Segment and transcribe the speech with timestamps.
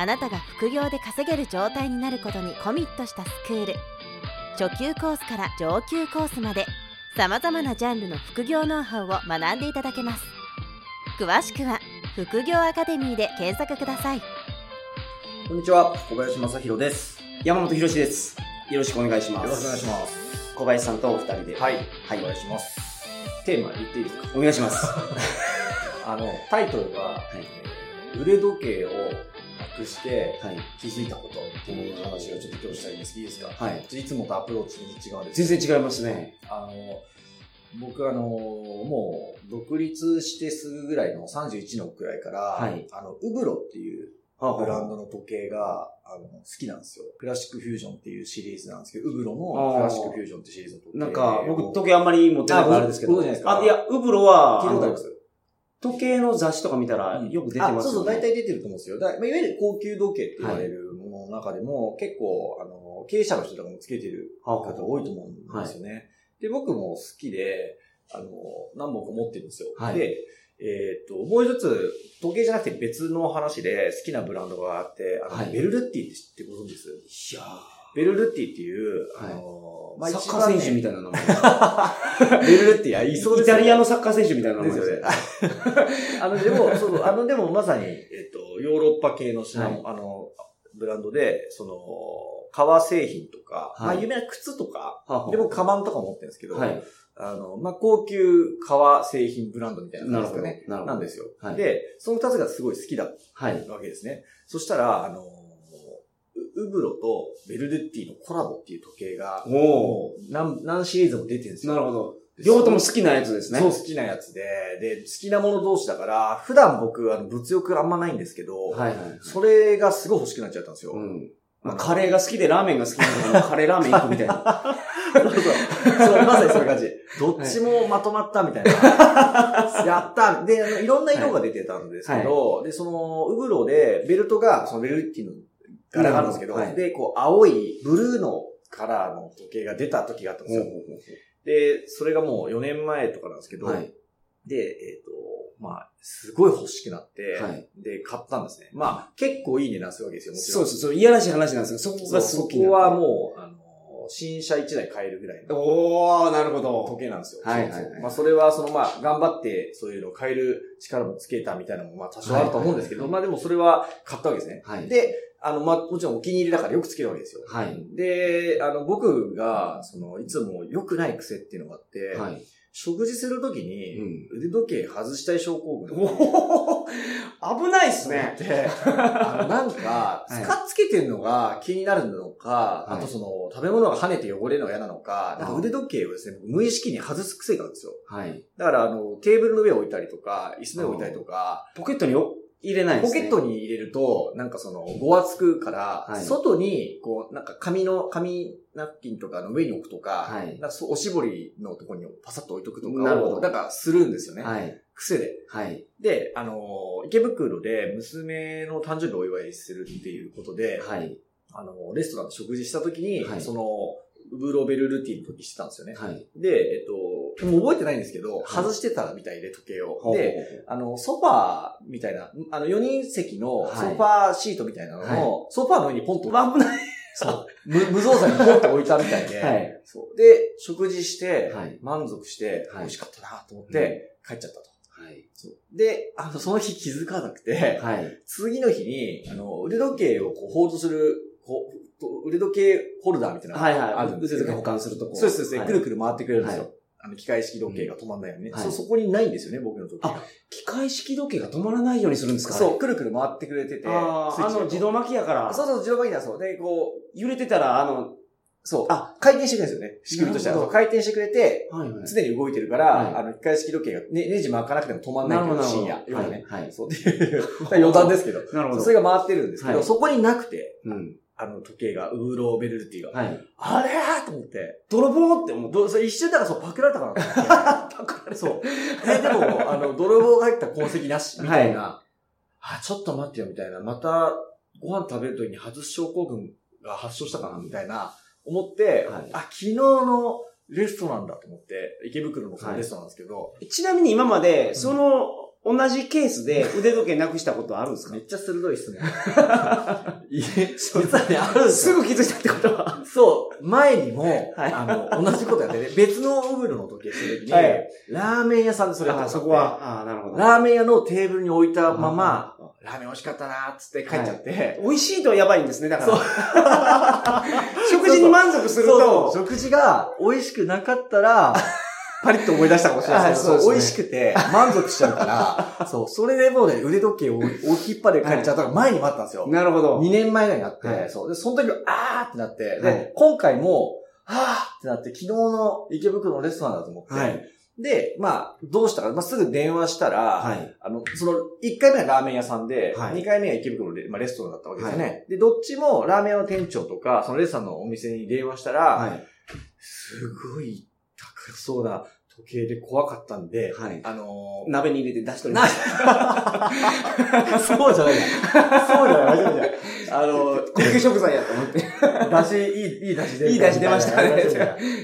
[0.00, 3.74] あなたが副業で稼げる状態になることにコミットしたスクール
[4.56, 6.66] 初級コースから上級コースまで
[7.16, 10.22] さまざまなジャンルの副業ノウハウを学んでいただけます
[11.18, 11.80] 詳しくは
[12.14, 14.22] 副業アカデミーで検索ください
[15.48, 17.18] こんにちは、小林正宏です。
[17.42, 18.36] 山本博史です。
[18.70, 19.44] よろしくお願いします。
[19.44, 20.54] よろしくお願いします。
[20.54, 21.56] 小林さんとお二人で。
[21.58, 21.76] はい。
[22.06, 22.78] はいお願いします。
[23.46, 24.28] テーマ言っていいですか？
[24.36, 24.76] お願いします。
[26.06, 28.90] あの、タイトルは、はいえー腕時計を
[29.78, 30.56] なくしてはい。
[30.80, 33.64] 気づいたことっていう話をちょっと今日したいんですけど、いいですか？
[33.64, 34.00] はい。
[34.00, 36.34] いつもとアプローチ違うんです全然違いますね。
[36.48, 36.72] あの、
[37.80, 44.08] 僕あの、もう独立してすぐぐらいの31のくらいから、はいあの、ウブロっていう
[44.40, 47.04] ブランドの時計が、あの、好きなんですよ。
[47.18, 53.20] クラシックフュージョンっていうシリーズなんですけど、ウブロのクラシックフュージョンってシリーズの時計なんか、僕、時計あんまり持ってないからあれですけど。
[53.20, 55.17] あ、いや、ウブロは、聞いたことあります？
[55.80, 57.78] 時計の雑誌とか見たらよく出てますよ、ね。
[57.78, 58.98] あそうそう、大体出てると思うんですよ。
[58.98, 66.10] だまあ、いわゆる高級時計って言われるものの中でも、結構、あの、経営者の人とかもつけてるは方多いと思うんですよね。
[66.40, 67.78] で、僕も好きで、
[68.10, 68.30] あの、
[68.74, 69.68] 何本か持ってるんですよ。
[69.78, 69.94] はい。
[69.98, 70.16] で、
[70.60, 75.52] えっ、と、もう一つ、時計じゃなくて別の話で好きなブランドがあって、あの、はい。
[75.52, 77.34] ベルルッティって知ってご存知です？
[77.34, 77.42] いや
[77.94, 81.22] ベルルッティっていう、はいあの、ーサッカー選手みたいな名前。
[81.22, 85.02] い ベルルッティ、あ、いそうイタリアのサッカー選手みたいな名前ですよね。
[86.20, 87.88] あの、でも、そうあの、でもまさに、え
[88.28, 90.28] っと、ヨーロッパ系の品、はいあの、
[90.74, 91.76] ブランドで、その、
[92.52, 96.82] 革製品とか、はいまあ、有名な靴とか、で、僕、カバンとか持ってるんですけど、はい。
[97.20, 100.20] あの、まあ、高級革製品ブランドみたいな。
[100.20, 100.64] 感じですかね。
[100.68, 100.92] なるほど。
[100.94, 101.24] なんですよ。
[101.40, 103.66] はいで、その二つがすごい好きだっはい。
[103.66, 104.22] たわけですね。
[104.46, 105.22] そしたら、あの、
[106.58, 111.74] ウウブロとベルルッティのコラボっていう時計が、おもう何、何シリーズも出てるんですよ。
[111.74, 112.14] なるほど。
[112.44, 113.58] 両方とも好きなやつですね。
[113.58, 114.42] そう、好きなやつで、
[114.80, 118.96] で、好きなもの同士だから、普段僕、あの、物欲あんまないんですけど、はいはい。
[119.20, 120.92] それがすごい欲しくなっちゃったんですよ。
[120.92, 121.30] うん。
[121.62, 124.76] まあ、カレーが好きでラーメンが好きな人も カレーラーメン行くみたいな。
[125.12, 125.42] そうそう。
[125.42, 126.92] そう、まさにそういう感じ。
[127.18, 128.70] どっちもまとまったみたいな。
[129.84, 135.32] やったで、あの、いろんな色が出てたんですけど、で、その、ウブロで、ベルトが、そのベルティの
[135.90, 140.64] 柄があるんですけど、はいで、こう、青い、ブルーのカラーの時計が出た時があったんですよ。
[141.44, 143.92] で、それがもう4年前とかなんですけど、はい。
[144.46, 145.10] で、えっ、と、
[145.60, 148.70] まあ、すごい欲しくなって、はいで、買ったんですね。
[148.72, 150.54] まあ、結構いい値段するわけですよ、もちろ。
[150.54, 150.78] そうんです。
[150.78, 153.58] そう、いやらしい話なんですけど、そこそうそがすごく気になこるはもう、あの、
[154.08, 156.84] 新車1台買えるぐらいのおー、なるほど。
[156.88, 157.42] 時計なんですよ。
[157.44, 164.62] はいはいはいそうそうまあ、それは、その、まあ、頑張って、そういうのを買える力もつけたみたいなのも、まあ、多少あると思うんですけど、はいはいはいまあ、でもそれは買ったわけですね。
[164.64, 164.88] はい。
[164.88, 167.42] で、あの、まあ、もちろんお気に入りだからよくつけるわけですよ。
[167.46, 167.86] はい。
[167.94, 172.42] で、あの、僕が、その、いつも良くない癖っていうのがあって、はい。
[172.72, 174.38] 食事するときに、うん。
[174.38, 175.98] 腕時計外したい症候群。
[175.98, 178.36] おー、危ないっすね。
[178.38, 187.92] で、あの、なんか、 はい使っつけてるのが気になるのか、はいあとその、食べ物が跳ねて汚れるのが嫌なのか、なんか腕時計をですね、無意識に外す癖があるんですよ。
[188.06, 188.44] はい。
[188.56, 193.20] だから、あの、テーブルの上を置いたりとか、椅子の上を置いたりとか、ポケットにお入れないですね。
[193.22, 204.42] ポケットに入れると、なんかその、ごわつくから、はい外に、こう、なんか紙の、紙ナプキンとかの上に置くとか、はいなんかおしぼりのところにパサッと置いとくとかを、なんかするんですよね。
[204.42, 204.82] はい。
[204.94, 205.36] 癖で。
[205.48, 205.84] はい。
[206.00, 211.16] で、あの、池袋で娘の誕生日をお祝いするっていうことで、はい。
[211.52, 213.62] あの、レストランで食事した時に、はいその、
[214.30, 215.94] ウブロベルルティの時してたんですよね。
[215.94, 216.26] はい。
[216.36, 216.92] で、えっと、
[217.46, 220.12] もう覚えてないんですけど、い外してたみたいで時計を。
[220.12, 226.78] で、あの、ソファーみたいな、あの、4人席のソはいファーシートみたいなのを、はソファーの上にポンと、危ない。
[227.14, 234.78] そう、無無造作にポンと置いたみたいで、はいそうで、食事して、はい満足して、はい美味しかったなと思って、帰っちゃったと。
[235.02, 235.24] はい。
[235.32, 238.22] そうで、あの、その日気づかなくて、はい。
[238.26, 243.94] 次の日に、あの、腕時計をこう、ホールドする、こう、腕時計ホルダーみたいなのがはいはい。
[243.94, 244.44] あるんですよ、ね。
[244.44, 245.14] 腕時計保管するとこ。
[245.14, 246.72] そうです、そうです、はいくるくる回ってくれるんですよ。
[247.00, 248.50] はいあの、機械式時計が止まんないようにね。
[248.50, 250.00] はいそ、そこにないんですよね、僕の時。
[250.02, 256.38] あ機械式時計が止まらないようにするんですかそう、くるくる回ってくれてて、あーあの、自動巻きやから、そうそう、自動巻きだそう。
[256.38, 258.14] で、こう、揺れてたら、あの、
[258.64, 258.86] そう。
[258.90, 259.98] あ回転してくれるんですよね。
[260.04, 260.68] 仕組みとしては。
[260.68, 262.06] 回転してくれて、はいはい。
[262.06, 266.44] 常に動いてるから、はいあの、機械式時計が、ね、ネジ巻かなくても止まんないけど、深夜、夜ね。
[266.46, 266.62] はい。
[266.62, 268.40] はいそうっていう、 余談ですけど。
[268.52, 268.82] なるほど。
[268.82, 271.16] それが回ってるんですけど、はいそこになくて、うん。
[271.40, 273.10] あの時計が、ウーローベルルティが。
[273.10, 273.40] はい。
[273.58, 274.82] あれーと思って。
[274.90, 275.88] 泥棒って思う。
[275.88, 277.96] それ一瞬だからそう、パクられたかなと思って。
[277.96, 278.60] パクられそう。
[278.64, 282.02] え、でも、あの、泥棒が入った痕跡なし、みたいな。
[282.60, 283.78] あ、ちょっと待ってよ、みたいな。
[283.78, 284.34] また、
[284.80, 286.52] ご飯食べるときに外す症候群
[286.82, 298.14] が発症したかな、みたいな、思って、はいあ、昨日のレストランだと思って、池袋のそのレストランなんですけど、ちなみに今まで、その、同じケースで 腕時計なくしたことあるんですか？
[298.14, 299.00] めっちゃ鋭い質問。
[300.30, 301.94] いえ、実はね、あるんですよ。
[301.96, 303.02] すぐ気づいたってことは？
[303.04, 304.24] そう、前にも、
[304.56, 310.00] はいあの、同じことやってね、別のウブルの時計してる時に、はいラーメン屋さんでそれやってあ、たそこは。
[310.00, 310.36] あなるほど。
[310.38, 317.44] ラーメン屋のテーブルに置いたまま、あ、ラーメン美味しかったなーっつって帰っちゃって、美味しいとやばいんですね、だから。
[317.90, 321.54] 食事に満足するそうと、そう食事が美味しくなかったら、
[322.22, 325.24] パリッと思い出したかもしれないですけど、はいそう美味しくて満足しちゃうか
[325.78, 329.46] ら、 そう、それでもうね、腕時計を置きっぱで帰っちゃったから前にもあったんですよ。
[329.46, 330.00] なるほど。
[330.00, 331.28] 2年前ぐらいになって、はいそう。
[331.28, 333.94] で、その時は、あーってなって、はいで、今回も、
[334.26, 337.44] あーってなって、昨日の池袋のレストランだと思って、はい。
[337.80, 340.76] で、まあ、どうしたか、まあ、すぐ電話したら、はい。
[340.80, 341.32] あの、その、
[341.62, 345.24] 1回目はラーメン屋さんで、はい2回目は池袋のレ,、まあ、レストランだったわけですよね。
[345.28, 349.26] で、どっちもラーメン屋の店長とか、そのレストランのお店に電話したら、はい。
[349.78, 350.97] すごい高
[351.54, 352.06] そうだ。
[352.46, 354.00] 時計で怖かったんで、はい。
[354.04, 355.76] あのー、鍋に入れて出しとりまな、す。
[357.66, 358.22] そうじゃないや。
[358.86, 360.18] そうじゃない、間違えた。
[360.20, 361.80] あのー、 高級食材やと思って。
[361.80, 363.50] 出汁、いい、いい出汁で。
[363.50, 364.50] いい出汁出ましたねっ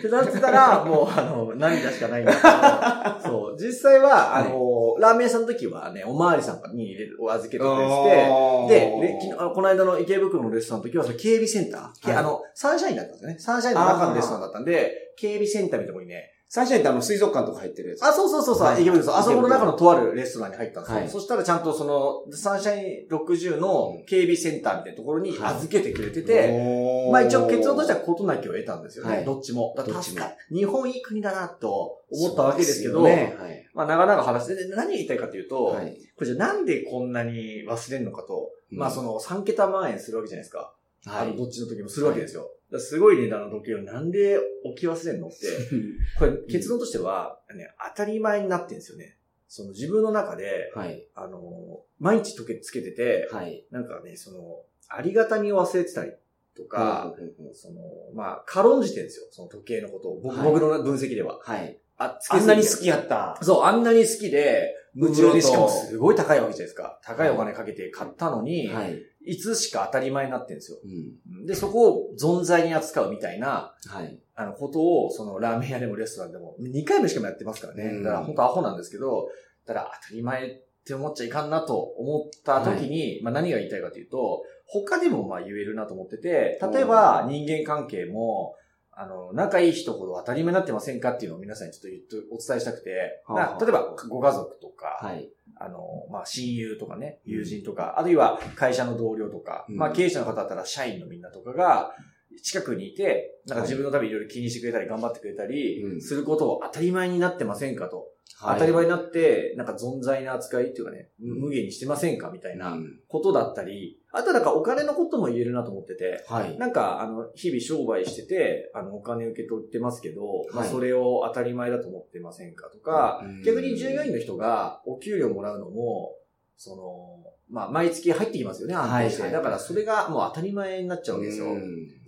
[0.01, 13.37] てなってたら、もう、あの、 涙しかないんですけど、そう、実際は、あの、ラーメン屋さんの時はね、おまわりさんに入れる、お預けてくれてて、で、で昨日この間の池袋のレストランの時は、その警備センター、けはいあの、サンシャインだったんですよね。
[13.41, 18.05] サンシャインの中のレストランだったんで、警備センターみたいなところにね、サンシャインってあの水族館とか入ってるやつ。
[18.05, 20.99] あ、そうそうそうそう、はい池袋あそこの中のとあるレストランに入ったんですよ。
[20.99, 29.17] はいそしたらちゃんとその、サンシャイン60の警備センターみたいなところにはい預けてくれてて、おーまあ一応結論としては事なきを得たんですよね。
[29.17, 29.75] はいどっちも。
[29.77, 33.69] だからどっちも助か日本いい国だなと思ったわけですけど、ねはい。
[33.75, 35.97] まあ長々話して、で何が言いたいかというと、はい。
[36.17, 40.73] これじゃあなんでこんなに忘れるのかと、うんまあその3桁万円するわけじゃないですか。
[41.07, 41.49] あの、どい。
[41.49, 42.49] っちの時もするわけですよ。
[42.79, 45.37] すごい値段の時計をなんで置き忘れるのって、
[46.19, 49.19] これ結論としては、ね、当たり前になってるんですよね。
[49.49, 51.07] その自分の中で、はい。
[51.15, 53.65] あの、毎日時計つけてて、はい。
[53.71, 56.13] なんかね、その、ありがたみを忘れてたり
[56.57, 57.15] とか、
[57.53, 57.81] その、
[58.15, 59.27] まあ、軽んじてるんですよ。
[59.31, 60.21] その時計のことを。
[60.21, 61.39] 僕,、はい僕の分析では。
[61.41, 61.79] はい。
[61.99, 63.39] あ、つあんなに好ききやった。
[63.43, 66.99] そう、あんなに好きで、夢中で、しかもすごい高いわけじゃないですか。
[67.03, 69.01] 高いお金かけて買ったのに、はい。
[69.25, 70.79] いつしか当たり前になってるんですよ。
[70.85, 71.47] うん。
[71.47, 74.19] で、そこを存在に扱うみたいな、はい。
[74.35, 77.85] あの、ことを、その、ラーメン屋でもレストランでも、2回もしかもやってますからね。
[77.85, 79.29] うんだから、本当アホなんですけど、
[79.67, 80.51] ただ当たり前っ
[80.85, 88.55] て思っちゃいかんなと思った時に、まあ何が言いたいかというと、他でもまあ言えるなと思ってて、例えば人間関係も、
[88.97, 95.29] あの、仲いい人ほど当たり前になってませんかっていうのを皆さんにちょっと言って、お伝えしたくて、はあ例えばご家族とか、はい。
[95.57, 95.79] あの、
[96.11, 99.77] まあ、親友とかね、友人とか、あるいは会社の同僚とか、うん。
[99.77, 101.95] まあ、経営者の方だったら社員のみんなとかが、
[102.43, 103.71] 近くにいて、なんかはい。
[103.71, 106.01] 自分のためにいろいろ気にしてくれたり、頑張ってくれたりう、ん。
[106.01, 108.09] することを当たり前になってませんかと。
[108.39, 108.55] はい。
[108.55, 113.01] 当たり前になって、なんか存在な扱いっていうかね、無限にしてませんかみたいなうん。
[113.09, 116.57] ことだったり、あとはなんかお金のことも言えるなと思ってて、はい。
[116.57, 126.15] なんか、あの、日々商売してて、あの、お金受け取ってますけど、まあ、はいそれを当たり前だと思ってませんかとか、うん逆に従業員の人がお給料もらうのも、
[126.57, 129.23] その、まあ、毎月入ってきますよね、安定して。
[129.23, 131.49] はいはいだから、それがもう当たり前になっちゃうわけですよ。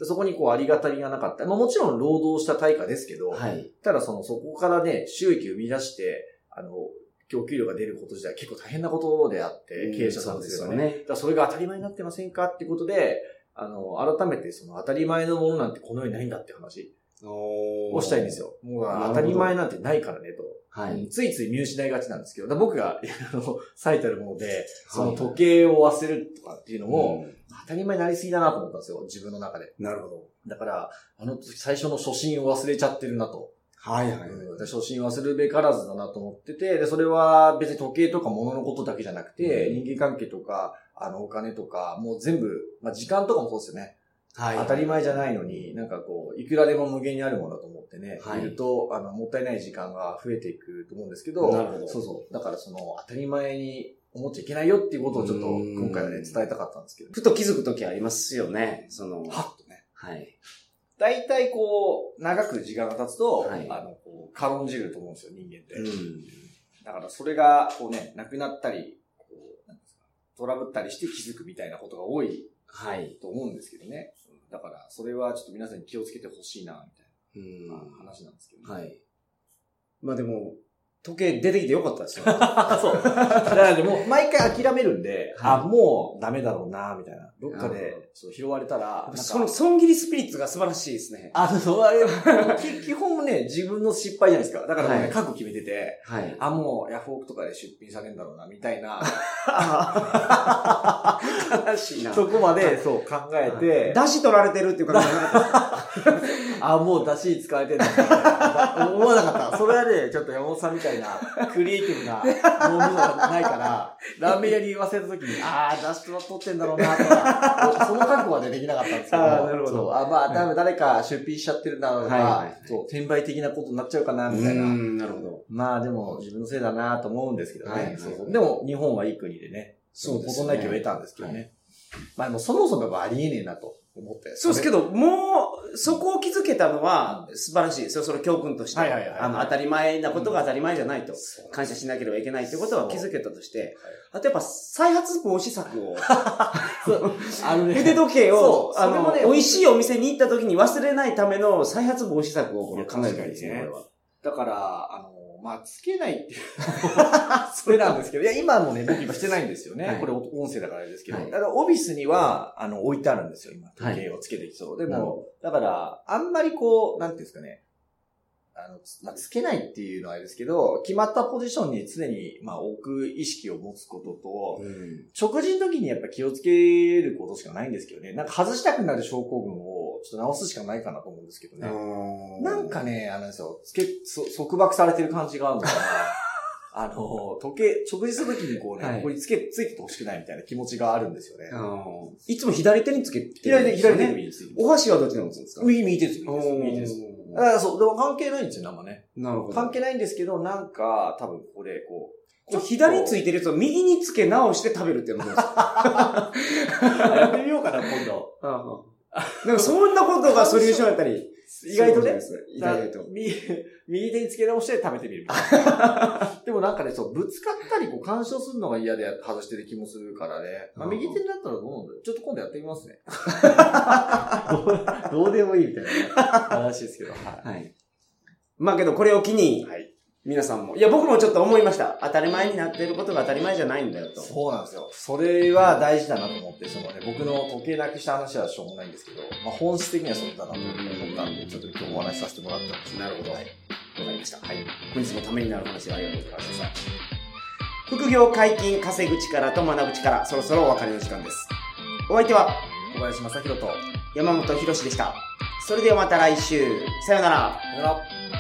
[0.03, 1.45] そこにこう、ありがたみがなかった。
[1.45, 3.71] まあ、もちろん労働した対価ですけど、はい。
[3.83, 6.71] ただその、そこからね、収益を生み出して、あの、
[7.35, 11.02] お給料が出ること自体結構大変なことであって、経営者さんですよね。
[11.06, 13.21] そねそれが当たり前になってませんかっていうことで、
[13.54, 18.40] あの、改めてその当たり前のものなんてこの世にないんだって話おをしたいんです。
[18.40, 18.54] よ。
[18.62, 20.45] もう当たり前なんてないからねと。
[20.68, 21.09] はい。
[21.09, 23.00] ついつい見失いがちなんですけど、僕が
[23.33, 29.73] あの最たるもので、その時計を忘れるとかっていうのも、うん当たり前になりすぎだなと思ったんですよ、自分の中で。
[29.78, 30.28] なるほど。
[30.47, 33.52] だから、あの時最初の初心を忘れちゃってるなと。
[33.87, 34.28] はいはい。
[34.28, 43.97] うん初心忘れるべからずだなと思ってて、で、それは別に時計とか物のことだけじゃなくて、うん人間関係とか、あの、お金とか、もう全部、まあ、時間とかもそうですよね。
[44.35, 44.59] はい。
[44.59, 52.33] 当たり前じゃないのに、なんかこう、いくらでも無限にあるものだと思ってね、はいい、ると、あの、もったいない時間が増えていくと思うんですけど、なるほどそうそう。
[52.33, 58.87] だからその、当たり前に思っちゃいけないよっていうことをちょっと、うん今回はね、伝えたかったんですけど、ふと気づくときありますよね。
[58.88, 59.85] その、はっとね。
[59.93, 60.38] はい。
[60.99, 65.75] 大体こう、長く時間が経つと、はいあの、こう軽んじると思うんですよ、人間って。
[65.75, 66.25] うん。
[66.85, 69.26] だからそれが、こうね、なくなったり、こ
[69.67, 73.17] う、なんですか、トラブったりして気づくみたいなことが多いはい。
[73.21, 74.12] と思うんですけどね。
[74.50, 78.75] だから、それはちょっと皆さんに気をつけてほしいな、みたいうんな話なんですけどね。
[78.75, 79.00] はい。
[80.03, 80.55] まあでも、
[81.07, 82.25] 時計出てきてよかったですよ。
[82.27, 82.95] あ、 そう。
[82.95, 87.31] だからでも、毎回諦めるんで、はいあ、もうダメだろうな、みたいな。
[87.41, 91.31] どっかでそう拾われたら、その、損切りスピリッツが素晴らしいですね。
[91.33, 92.05] あ、そう、あれ、
[92.57, 94.67] き基本ね、自分の失敗じゃないですか。
[94.67, 96.37] だからね、はい覚悟決めてて、はい。
[96.41, 99.01] あ、もうヤフオクとかで出品されるんだろうな、みたいな、
[101.69, 102.13] 悲しいな。
[102.13, 105.77] そこまで、そう考えて、出汁取られてるっていう感じじゃなかっ
[106.61, 107.85] あ、もう出汁使えてんだ、
[108.93, 109.59] 思わなかった。
[109.59, 124.37] それはね、ちょっと山本さんみたいな、クリエイティブな脳みそがないから、 ラーメン屋に言わせた時に、あー、出汁は取ってんだろうな、とか、その覚悟はね、できなかったんですけど、あーなるほどあ、まあ、多分誰か出品しちゃってるんだろうとか、そう、転売的なことになっちゃうかな、た。
[124.37, 124.62] みたいな。
[124.65, 125.45] ん、なるほど。
[125.49, 127.97] まあでも自分のせいだなと思うんですけどね。
[127.99, 129.76] そうでも日本はいい国でね。
[129.93, 131.53] そうですね事なきを得たんですけどね。
[132.17, 134.37] まあでもそもそもありえねえなと思って。
[134.37, 138.04] そうですけど、もう、そこを気づけたのは素晴らしいですよ。
[138.04, 138.80] その教訓として。
[138.80, 141.14] あの、当たり前なことが当たり前じゃないと。
[141.52, 143.75] 感謝しなければいけないってことは気づけたとしてはい、
[144.12, 153.68] あとやっぱ再発防止策を、 あのね筆時計を、あの、美味しいお店に行った時に忘れないための再発防止策を考えるべきですね。
[154.23, 156.40] だから、あの、まあ、つけないっていう。
[157.55, 159.87] それなんですけど、いや、今もね、僕今してないんですよね。
[159.87, 161.19] はいこれ音声だからですけど。
[161.19, 163.73] はいだから、オフィスには、あの、置いてあるんですよ、今。
[163.76, 164.78] はい時計をつけてきそう。
[164.78, 167.62] でなるほも、だから、あんまりこう、なんていうんですかね。
[168.59, 178.12] あの、つまあ、つけないっていうのはあれですけど、決まったポジションに常に、まあ、置く意識を持つことと、うん食事の時にやっぱ気をつけることしかないんですけどね。
[178.12, 179.66] なんか外したくなる症候群を
[180.05, 182.43] ちょっと直すしかないかなと思うんですけどね。
[182.43, 185.75] なんかね、あのですよ、つけ、そ束縛されてる感じがあるのかな。
[186.79, 191.50] あの、時計、食事するときにこうね、はいここにつけ、ついててほしくないみたいな気持ちがあるんですよね。
[192.26, 194.33] いつも左手につけてる左手、左手。
[194.59, 195.65] お箸はどっちに持つんですか？
[195.65, 196.33] 右、右手ですよ。
[196.62, 197.00] 右手です。
[197.35, 199.07] だからそう、でも関係ないんですよ、生ね。
[199.17, 199.55] なるほど。
[199.55, 202.11] 関係ないんですけど、なんか、多分ここでこ
[202.49, 208.35] う、こう左についてるやつを右につけ直して食べるっていうのも やってみようかな、今度。
[209.47, 211.31] なんかそんなことがソリューションやったり。
[211.65, 212.19] 意外とね。
[212.55, 213.05] 意外と。
[213.09, 213.33] 右、
[213.89, 215.27] 右手につけ直して食べてみる。
[216.45, 220.73] でもなんかね、そう、ぶつかったり、こう、干渉するのが嫌で外してる気もするからね。
[220.75, 222.99] まあ、うん右手になったらどうなんだろうちょっと今度やってみますね。
[225.13, 225.97] どうどうでもいいみたいなね
[226.49, 227.13] 話ですけど。
[227.13, 227.73] ははい。
[228.59, 229.86] まあけどこれを機にい。、はい。
[230.26, 230.75] 皆さんも。
[230.75, 231.99] いや、僕もちょっと思いました。
[232.02, 234.21] 当たり前になっていることが当たり前じゃないんだよと。
[234.21, 234.90] そうなんですよ。
[234.92, 240.75] それは大事だなと思って、そのね、僕の時計なくした話はしょうもないんですけど、まあ、本質的にはそうだなと思っ
[241.14, 243.42] たんで、ちょっと今日お話しさせてもらったんですなるほどはい。
[243.42, 244.38] わかりました。
[244.45, 244.66] はい。
[244.92, 246.66] 本日もためになる話をありがとうございました。
[247.87, 251.49] 副業解禁、稼ぐ力と学ぶ力、そろそろお別れの時間です。
[252.11, 252.50] お相手は
[252.97, 253.68] 小林正宏と、
[254.16, 255.14] 山本博史でした。
[255.68, 256.66] それではまた来週。
[257.06, 257.61] さようなら。
[257.62, 258.36] さよなら。